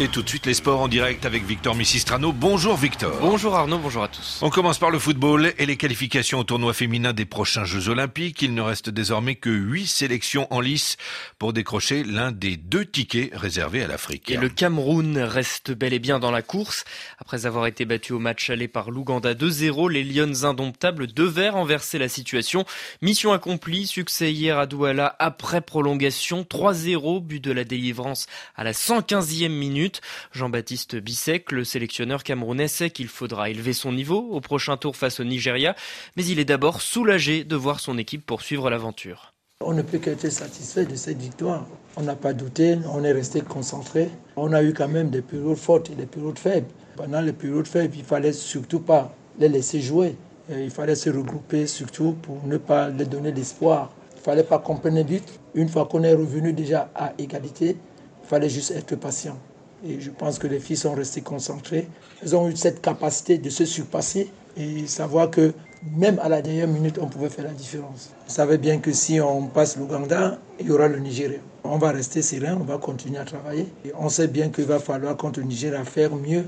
Et 0.00 0.06
tout 0.06 0.22
de 0.22 0.28
suite 0.28 0.46
les 0.46 0.54
sports 0.54 0.80
en 0.80 0.86
direct 0.86 1.26
avec 1.26 1.44
Victor 1.44 1.74
Missistrano. 1.74 2.32
Bonjour 2.32 2.76
Victor. 2.76 3.18
Bonjour 3.20 3.56
Arnaud, 3.56 3.78
bonjour 3.78 4.04
à 4.04 4.08
tous. 4.08 4.38
On 4.42 4.48
commence 4.48 4.78
par 4.78 4.92
le 4.92 5.00
football 5.00 5.52
et 5.58 5.66
les 5.66 5.76
qualifications 5.76 6.38
au 6.38 6.44
tournoi 6.44 6.72
féminin 6.72 7.12
des 7.12 7.24
prochains 7.24 7.64
Jeux 7.64 7.88
Olympiques. 7.88 8.40
Il 8.42 8.54
ne 8.54 8.62
reste 8.62 8.90
désormais 8.90 9.34
que 9.34 9.50
huit 9.50 9.88
sélections 9.88 10.46
en 10.50 10.60
lice 10.60 10.98
pour 11.40 11.52
décrocher 11.52 12.04
l'un 12.04 12.30
des 12.30 12.56
deux 12.56 12.84
tickets 12.84 13.34
réservés 13.34 13.82
à 13.82 13.88
l'Afrique. 13.88 14.30
Et 14.30 14.36
le 14.36 14.48
Cameroun 14.48 15.18
reste 15.18 15.72
bel 15.72 15.92
et 15.92 15.98
bien 15.98 16.20
dans 16.20 16.30
la 16.30 16.42
course. 16.42 16.84
Après 17.18 17.46
avoir 17.46 17.66
été 17.66 17.84
battu 17.84 18.12
au 18.12 18.20
match 18.20 18.50
aller 18.50 18.68
par 18.68 18.92
l'Ouganda 18.92 19.34
2-0, 19.34 19.90
les 19.90 20.04
Lions 20.04 20.44
indomptables 20.44 21.08
devaient 21.12 21.48
renverser 21.48 21.98
la 21.98 22.08
situation. 22.08 22.64
Mission 23.02 23.32
accomplie, 23.32 23.88
succès 23.88 24.32
hier 24.32 24.60
à 24.60 24.66
Douala 24.66 25.16
après 25.18 25.60
prolongation, 25.60 26.42
3-0, 26.42 27.20
but 27.20 27.42
de 27.42 27.50
la 27.50 27.64
délivrance 27.64 28.28
à 28.54 28.62
la 28.62 28.70
115e 28.70 29.48
minute. 29.48 29.87
Jean-Baptiste 30.32 30.96
Bissek, 30.96 31.52
le 31.52 31.64
sélectionneur 31.64 32.22
camerounais, 32.22 32.68
sait 32.68 32.90
qu'il 32.90 33.08
faudra 33.08 33.50
élever 33.50 33.72
son 33.72 33.92
niveau 33.92 34.18
au 34.30 34.40
prochain 34.40 34.76
tour 34.76 34.96
face 34.96 35.20
au 35.20 35.24
Nigeria, 35.24 35.74
mais 36.16 36.24
il 36.24 36.38
est 36.38 36.44
d'abord 36.44 36.80
soulagé 36.80 37.44
de 37.44 37.56
voir 37.56 37.80
son 37.80 37.98
équipe 37.98 38.24
poursuivre 38.24 38.70
l'aventure. 38.70 39.34
On 39.60 39.72
ne 39.72 39.82
peut 39.82 39.98
qu'être 39.98 40.30
satisfait 40.30 40.84
de 40.84 40.94
cette 40.94 41.20
victoire. 41.20 41.66
On 41.96 42.02
n'a 42.02 42.14
pas 42.14 42.32
douté, 42.32 42.78
on 42.92 43.02
est 43.02 43.12
resté 43.12 43.40
concentré. 43.40 44.08
On 44.36 44.52
a 44.52 44.62
eu 44.62 44.72
quand 44.72 44.86
même 44.86 45.10
des 45.10 45.20
périodes 45.20 45.56
fortes 45.56 45.90
et 45.90 45.96
des 45.96 46.06
périodes 46.06 46.38
faibles. 46.38 46.68
Pendant 46.96 47.20
les 47.20 47.32
périodes 47.32 47.66
faibles, 47.66 47.94
il 47.96 48.04
fallait 48.04 48.32
surtout 48.32 48.78
pas 48.78 49.12
les 49.38 49.48
laisser 49.48 49.80
jouer. 49.80 50.14
Il 50.48 50.70
fallait 50.70 50.94
se 50.94 51.10
regrouper 51.10 51.66
surtout 51.66 52.12
pour 52.22 52.46
ne 52.46 52.56
pas 52.56 52.88
les 52.88 53.04
donner 53.04 53.32
d'espoir. 53.32 53.92
Il 54.16 54.22
fallait 54.22 54.44
pas 54.44 54.58
qu'on 54.58 54.76
prenne 54.76 55.02
vite. 55.02 55.40
Une 55.54 55.68
fois 55.68 55.86
qu'on 55.86 56.04
est 56.04 56.14
revenu 56.14 56.52
déjà 56.52 56.90
à 56.94 57.12
égalité, 57.18 57.76
il 58.22 58.28
fallait 58.28 58.48
juste 58.48 58.70
être 58.70 58.94
patient. 58.94 59.38
Et 59.86 60.00
je 60.00 60.10
pense 60.10 60.38
que 60.38 60.46
les 60.46 60.58
filles 60.60 60.76
sont 60.76 60.94
restées 60.94 61.20
concentrées. 61.20 61.88
Elles 62.22 62.34
ont 62.34 62.48
eu 62.48 62.56
cette 62.56 62.80
capacité 62.80 63.38
de 63.38 63.50
se 63.50 63.64
surpasser 63.64 64.30
et 64.56 64.86
savoir 64.86 65.30
que 65.30 65.52
même 65.96 66.18
à 66.20 66.28
la 66.28 66.42
dernière 66.42 66.66
minute, 66.66 66.98
on 67.00 67.06
pouvait 67.06 67.28
faire 67.28 67.44
la 67.44 67.52
différence. 67.52 68.10
On 68.26 68.30
savait 68.30 68.58
bien 68.58 68.78
que 68.78 68.92
si 68.92 69.20
on 69.20 69.46
passe 69.46 69.76
l'Ouganda, 69.76 70.38
il 70.58 70.66
y 70.66 70.70
aura 70.70 70.88
le 70.88 70.98
Nigeria. 70.98 71.38
On 71.64 71.78
va 71.78 71.92
rester 71.92 72.22
serein, 72.22 72.56
on 72.60 72.64
va 72.64 72.78
continuer 72.78 73.18
à 73.18 73.24
travailler. 73.24 73.66
Et 73.84 73.92
on 73.96 74.08
sait 74.08 74.28
bien 74.28 74.48
qu'il 74.48 74.64
va 74.64 74.78
falloir 74.80 75.16
contre 75.16 75.40
le 75.40 75.46
Nigeria 75.46 75.84
faire 75.84 76.14
mieux 76.16 76.44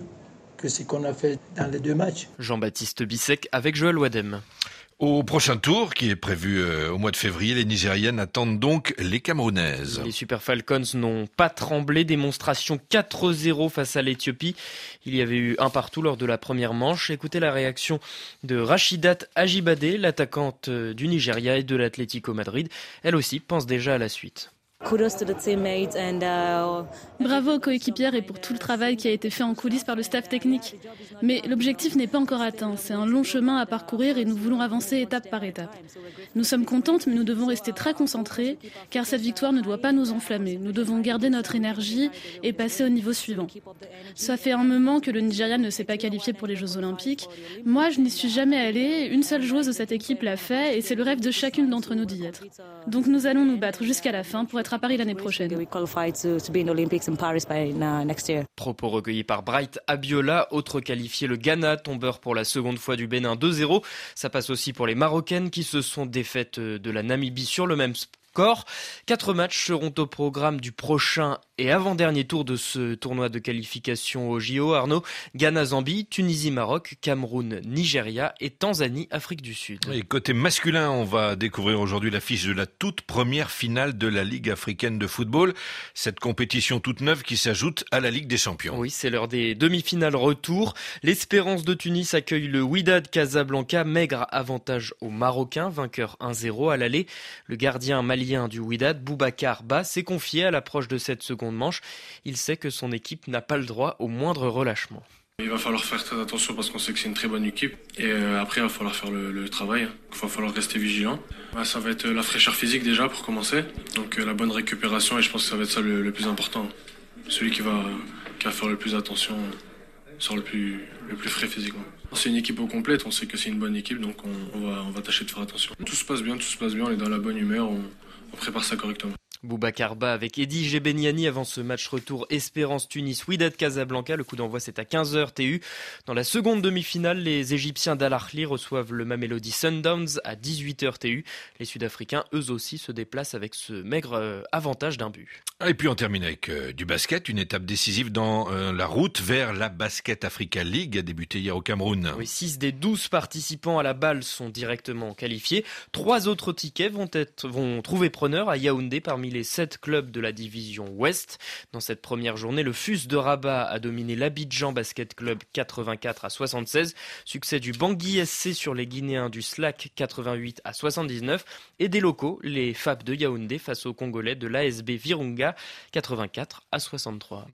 que 0.57 0.69
ce 0.69 0.83
qu'on 0.83 1.05
a 1.05 1.15
fait 1.15 1.39
dans 1.57 1.71
les 1.71 1.79
deux 1.79 1.95
matchs. 1.95 2.29
Jean-Baptiste 2.39 3.03
Bissek 3.05 3.49
avec 3.53 3.77
Joël 3.77 3.99
Wadem. 3.99 4.41
Au 5.01 5.23
prochain 5.23 5.57
tour, 5.57 5.95
qui 5.95 6.11
est 6.11 6.15
prévu 6.15 6.61
euh, 6.61 6.91
au 6.91 6.99
mois 6.99 7.11
de 7.11 7.17
février, 7.17 7.55
les 7.55 7.65
Nigériennes 7.65 8.19
attendent 8.19 8.59
donc 8.59 8.95
les 8.99 9.21
Camerounaises. 9.21 9.99
Les 10.05 10.11
Super 10.11 10.43
Falcons 10.43 10.83
n'ont 10.93 11.27
pas 11.27 11.49
tremblé. 11.49 12.05
Démonstration 12.05 12.79
4-0 12.91 13.71
face 13.71 13.97
à 13.97 14.03
l'Éthiopie. 14.03 14.55
Il 15.07 15.17
y 15.17 15.23
avait 15.23 15.39
eu 15.39 15.57
un 15.59 15.71
partout 15.71 16.03
lors 16.03 16.19
de 16.19 16.27
la 16.27 16.37
première 16.37 16.75
manche. 16.75 17.09
Écoutez 17.09 17.41
la 17.41 17.51
réaction 17.51 17.99
de 18.45 18.59
Rachidat 18.59 19.17
Ajibade, 19.37 19.83
l'attaquante 19.85 20.69
euh, 20.69 20.93
du 20.93 21.09
Nigeria 21.09 21.57
et 21.57 21.63
de 21.63 21.77
l'Atlético 21.77 22.35
Madrid. 22.35 22.69
Elle 23.03 23.17
aussi 23.17 23.41
pense 23.41 23.65
déjà 23.65 23.95
à 23.95 23.99
la 23.99 24.11
suite. 24.11 24.51
Uh, 24.83 24.97
Bravo 27.21 27.53
aux 27.53 27.59
coéquipières 27.61 28.15
et 28.15 28.23
pour 28.23 28.41
tout 28.41 28.55
le 28.55 28.59
travail 28.59 28.97
qui 28.97 29.09
a 29.09 29.11
été 29.11 29.29
fait 29.29 29.43
en 29.43 29.55
coulisses 29.55 29.85
par 29.85 29.95
le 29.95 30.03
staff 30.03 30.29
technique. 30.31 30.77
Mais 31.21 31.43
l'objectif 31.47 31.97
n'est 31.97 32.07
pas 32.07 32.19
encore 32.19 32.41
atteint. 32.41 32.75
C'est 32.77 32.95
un 32.95 33.05
long 33.05 33.23
chemin 33.23 33.59
à 33.59 33.67
parcourir 33.67 34.17
et 34.17 34.25
nous 34.25 34.35
voulons 34.35 34.63
avancer 34.63 34.99
étape 34.99 35.29
par 35.31 35.45
étape. 35.45 35.77
Nous 36.35 36.45
sommes 36.45 36.65
contentes, 36.65 37.07
mais 37.07 37.15
nous 37.15 37.25
devons 37.25 37.47
rester 37.47 37.73
très 37.73 37.93
concentrés 37.93 38.57
car 38.89 39.05
cette 39.05 39.21
victoire 39.21 39.53
ne 39.53 39.61
doit 39.61 39.79
pas 39.79 39.93
nous 39.93 40.13
enflammer. 40.13 40.57
Nous 40.57 40.73
devons 40.73 40.99
garder 41.01 41.29
notre 41.29 41.55
énergie 41.55 42.11
et 42.43 42.55
passer 42.55 42.83
au 42.83 42.89
niveau 42.89 43.13
suivant. 43.13 43.49
Ça 44.15 44.39
fait 44.39 44.53
un 44.53 44.65
moment 44.65 45.01
que 45.01 45.11
le 45.11 45.21
Nigeria 45.21 45.59
ne 45.59 45.69
s'est 45.69 45.85
pas 45.85 45.99
qualifié 45.99 46.33
pour 46.33 46.47
les 46.47 46.57
Jeux 46.57 46.79
Olympiques. 46.79 47.29
Moi, 47.67 47.91
je 47.91 48.01
n'y 48.01 48.11
suis 48.11 48.31
jamais 48.31 48.59
allée. 48.59 49.11
Une 49.13 49.25
seule 49.25 49.43
joueuse 49.43 49.67
de 49.67 49.73
cette 49.73 49.93
équipe 49.93 50.23
l'a 50.23 50.39
fait 50.39 50.79
et 50.79 50.81
c'est 50.81 50.95
le 50.95 51.03
rêve 51.03 51.21
de 51.21 51.31
chacune 51.31 51.69
d'entre 51.69 51.95
nous 51.95 52.07
d'y 52.07 52.25
être. 52.25 52.45
Donc 52.87 53.07
nous 53.07 53.27
allons 53.27 53.45
nous 53.45 53.59
battre 53.59 53.85
jusqu'à 53.85 54.11
la 54.11 54.25
fin 54.25 54.47
pour 54.47 54.59
être 54.59 54.70
à 54.73 54.79
Paris 54.79 54.97
l'année 54.97 55.15
prochaine. 55.15 55.51
Propos 58.57 58.89
recueillis 58.89 59.25
par 59.25 59.43
Bright 59.43 59.81
Abiola, 59.87 60.49
autre 60.53 60.81
qualifié 60.81 61.27
le 61.27 61.37
Ghana, 61.37 61.77
tombeur 61.77 62.21
pour 62.21 62.35
la 62.35 62.45
seconde 62.45 62.79
fois 62.79 62.97
du 62.97 63.07
Bénin 63.07 63.35
2-0. 63.35 63.85
Ça 64.15 64.31
passe 64.31 64.51
aussi 64.51 64.73
pour 64.73 64.87
les 64.87 64.95
Marocaines 64.95 65.51
qui 65.51 65.63
se 65.63 65.81
sont 65.83 66.07
défaites 66.07 66.61
de 66.61 66.91
la 66.91 67.03
Namibie 67.03 67.47
sur 67.47 67.67
le 67.67 67.77
même 67.77 67.95
score. 67.95 68.20
Quatre 68.33 69.35
matchs 69.35 69.67
seront 69.67 69.93
au 69.99 70.07
programme 70.07 70.61
du 70.61 70.71
prochain 70.71 71.39
et 71.59 71.73
avant-dernier 71.73 72.25
tour 72.25 72.45
de 72.45 72.57
ce 72.57 72.95
tournoi 72.95 73.29
de 73.29 73.39
qualification 73.39 74.31
au 74.31 74.39
JO, 74.39 74.73
Arnaud, 74.73 75.03
Ghana-Zambie, 75.35 76.07
Tunisie-Maroc, 76.07 76.95
Cameroun-Nigeria 77.03 78.35
et 78.41 78.51
Tanzanie-Afrique 78.51 79.43
du 79.43 79.53
Sud. 79.53 79.81
Et 79.93 80.03
côté 80.03 80.33
masculin, 80.33 80.91
on 80.91 81.05
va 81.05 81.35
découvrir 81.35 81.81
aujourd'hui 81.81 82.11
l'affiche 82.11 82.47
de 82.47 82.53
la 82.53 82.67
toute 82.67 83.03
première 83.03 83.51
finale 83.51 83.99
de 83.99 84.07
la 84.07 84.23
Ligue 84.23 84.49
africaine 84.49 84.99
de 84.99 85.07
football. 85.07 85.53
Cette 85.93 86.21
compétition 86.21 86.79
toute 86.79 87.01
neuve 87.01 87.25
qui 87.25 87.37
s'ajoute 87.37 87.85
à 87.91 88.01
la 88.01 88.11
Ligue 88.11 88.29
des 88.29 88.39
champions. 88.39 88.79
Oui, 88.79 88.91
c'est 88.91 89.11
l'heure 89.11 89.29
des 89.29 89.55
demi-finales 89.55 90.17
retour. 90.17 90.75
L'Espérance 91.03 91.65
de 91.65 91.75
Tunis 91.75 92.15
accueille 92.15 92.47
le 92.47 92.63
Wydad 92.63 93.11
Casablanca, 93.11 93.85
maigre 93.85 94.27
avantage 94.31 94.95
aux 95.01 95.11
Marocains, 95.11 95.69
vainqueur 95.69 96.17
1-0 96.21 96.73
à 96.73 96.77
l'aller. 96.77 97.07
Le 97.47 97.57
gardien 97.57 98.01
malien 98.03 98.21
du 98.49 98.61
Wydad, 98.61 99.03
Boubacar 99.03 99.65
Ba, 99.65 99.83
s'est 99.83 100.05
confié 100.05 100.45
à 100.45 100.51
l'approche 100.51 100.87
de 100.87 100.99
cette 100.99 101.23
seconde 101.23 101.57
manche. 101.57 101.81
Il 102.25 102.37
sait 102.37 102.57
que 102.57 102.71
son 102.71 102.93
équipe 102.93 103.27
n'a 103.27 103.41
pas 103.41 103.57
le 103.57 103.65
droit 103.65 103.97
au 103.99 104.07
moindre 104.07 104.47
relâchement. 104.47 105.03
Il 105.41 105.49
va 105.49 105.59
falloir 105.59 105.85
faire 105.85 106.05
très 106.05 106.21
attention 106.21 106.55
parce 106.55 106.71
qu'on 106.71 106.79
sait 106.79 106.93
que 106.93 106.99
c'est 106.99 107.09
une 107.09 107.15
très 107.15 107.27
bonne 107.27 107.45
équipe. 107.45 107.75
Et 107.99 108.05
euh, 108.05 108.41
après, 108.41 108.61
il 108.61 108.65
va 108.65 108.69
falloir 108.69 108.95
faire 108.95 109.11
le, 109.11 109.49
travail. 109.49 109.89
Il 110.13 110.19
va 110.21 110.29
falloir 110.29 110.55
rester 110.55 110.79
vigilant. 110.79 111.19
ça 111.65 111.81
va 111.81 111.91
être 111.91 112.07
la 112.07 112.23
fraîcheur 112.23 112.55
physique 112.55 112.85
déjà 112.85 113.09
pour 113.09 113.23
commencer. 113.23 113.65
Donc 113.97 114.19
euh, 114.19 114.25
la 114.25 114.35
bonne 114.35 114.53
récupération 114.53 115.19
et 115.19 115.23
je 115.23 115.31
pense 115.31 115.45
que 115.45 115.51
ça 115.51 115.57
va 115.57 115.65
être 115.65 115.71
ça 115.71 115.81
le, 115.81 116.13
plus 116.13 116.29
important. 116.29 116.69
Celui 117.29 117.51
qui 117.51 117.63
va, 117.63 117.83
faire 118.39 118.69
le 118.69 118.77
plus 118.77 118.95
attention 118.95 119.37
sort 120.19 120.37
le 120.37 120.43
plus, 120.43 120.79
frais 121.27 121.49
physiquement. 121.49 121.85
C'est 122.13 122.29
une 122.29 122.37
équipe 122.37 122.61
au 122.61 122.67
complète, 122.67 123.07
on 123.07 123.11
sait 123.11 123.27
que 123.27 123.37
c'est 123.37 123.49
une 123.49 123.59
bonne 123.59 123.77
équipe, 123.77 124.01
donc 124.01 124.17
on, 124.55 124.91
va, 124.91 125.01
tâcher 125.01 125.25
de 125.25 125.31
faire 125.31 125.43
attention. 125.43 125.75
Tout 125.85 125.95
se 125.95 126.05
passe 126.05 126.23
bien, 126.23 126.37
tout 126.37 126.43
se 126.43 126.59
passe 126.59 126.75
bien, 126.75 126.85
on 126.85 126.91
est 126.91 126.97
dans 126.97 127.09
la 127.09 127.19
bonne 127.19 127.39
humeur, 127.39 127.71
prépare 128.37 128.65
ça 128.65 128.77
correctement. 128.77 129.15
Boubacar 129.43 129.97
Ba 129.97 130.13
avec 130.13 130.39
Eddie 130.39 130.69
Gebeniani 130.69 131.27
avant 131.27 131.45
ce 131.45 131.63
match 131.63 131.89
retour 131.89 132.27
Espérance-Tunis, 132.29 133.27
Wydad 133.27 133.57
Casablanca. 133.57 134.17
Le 134.17 134.25
coup 134.25 134.37
d'envoi 134.37 134.61
c'est 134.61 134.79
à 134.79 134.85
15h 134.85 135.33
TU. 135.33 135.63
Dans 136.05 136.13
la 136.13 136.25
seconde 136.25 136.61
demi-finale, 136.61 137.19
les 137.19 137.55
Égyptiens 137.55 137.97
d'Al 137.97 138.15
reçoivent 138.15 138.93
le 138.93 139.05
Mamelody 139.07 139.51
Sundowns 139.51 140.21
à 140.25 140.37
18h 140.37 140.99
TU. 140.99 141.25
Les 141.59 141.65
Sud-Africains 141.65 142.25
eux 142.35 142.51
aussi 142.51 142.77
se 142.77 142.93
déplacent 142.93 143.35
avec 143.35 143.55
ce 143.55 143.73
maigre 143.73 144.13
euh, 144.13 144.43
avantage 144.53 144.99
d'un 144.99 145.09
but. 145.09 145.43
Et 145.67 145.75
puis 145.75 145.89
on 145.89 145.95
termine 145.95 146.25
avec 146.25 146.49
euh, 146.49 146.73
du 146.73 146.85
basket, 146.85 147.29
une 147.29 147.39
étape 147.39 147.65
décisive 147.65 148.13
dans 148.13 148.51
euh, 148.51 148.73
la 148.73 148.87
route 148.87 149.21
vers 149.21 149.55
la 149.55 149.69
Basket 149.71 150.25
Africa 150.25 150.65
League 150.65 150.99
a 150.99 151.03
débuté 151.03 151.39
hier 151.39 151.57
au 151.57 151.63
Cameroun. 151.63 152.13
Oui, 152.19 152.27
6 152.27 152.59
des 152.59 152.73
12 152.73 153.09
participants 153.09 153.79
à 153.79 153.83
la 153.83 153.95
balle 153.95 154.23
sont 154.23 154.51
directement 154.51 155.15
qualifiés. 155.15 155.65
Trois 155.93 156.29
autres 156.29 156.53
tickets 156.53 156.93
vont, 156.93 157.09
être, 157.13 157.49
vont 157.49 157.81
trouver 157.81 158.11
preneur 158.11 158.51
à 158.51 158.59
Yaoundé 158.59 159.01
parmi 159.01 159.30
les 159.31 159.45
sept 159.45 159.79
clubs 159.79 160.11
de 160.11 160.21
la 160.21 160.33
division 160.33 160.89
Ouest. 160.91 161.39
Dans 161.73 161.81
cette 161.81 162.03
première 162.03 162.37
journée, 162.37 162.63
le 162.63 162.73
FUS 162.73 163.07
de 163.07 163.17
Rabat 163.17 163.65
a 163.65 163.79
dominé 163.79 164.17
l'Abidjan 164.17 164.73
Basket 164.73 165.15
Club 165.15 165.43
84 165.53 166.25
à 166.25 166.31
76. 166.31 166.95
Succès 167.25 167.61
du 167.61 167.73
Bangui 167.73 168.25
SC 168.25 168.53
sur 168.55 168.75
les 168.75 168.87
Guinéens 168.87 169.31
du 169.31 169.43
SLAC 169.43 169.93
88 169.95 170.61
à 170.65 170.73
79. 170.73 171.45
Et 171.79 171.89
des 171.89 172.01
locaux, 172.01 172.39
les 172.43 172.75
FAP 172.75 173.05
de 173.05 173.15
Yaoundé 173.15 173.59
face 173.59 173.87
aux 173.87 173.95
Congolais 173.95 174.35
de 174.35 174.47
l'ASB 174.47 174.91
Virunga 174.91 175.57
84 175.93 176.63
à 176.73 176.79
63. 176.79 177.49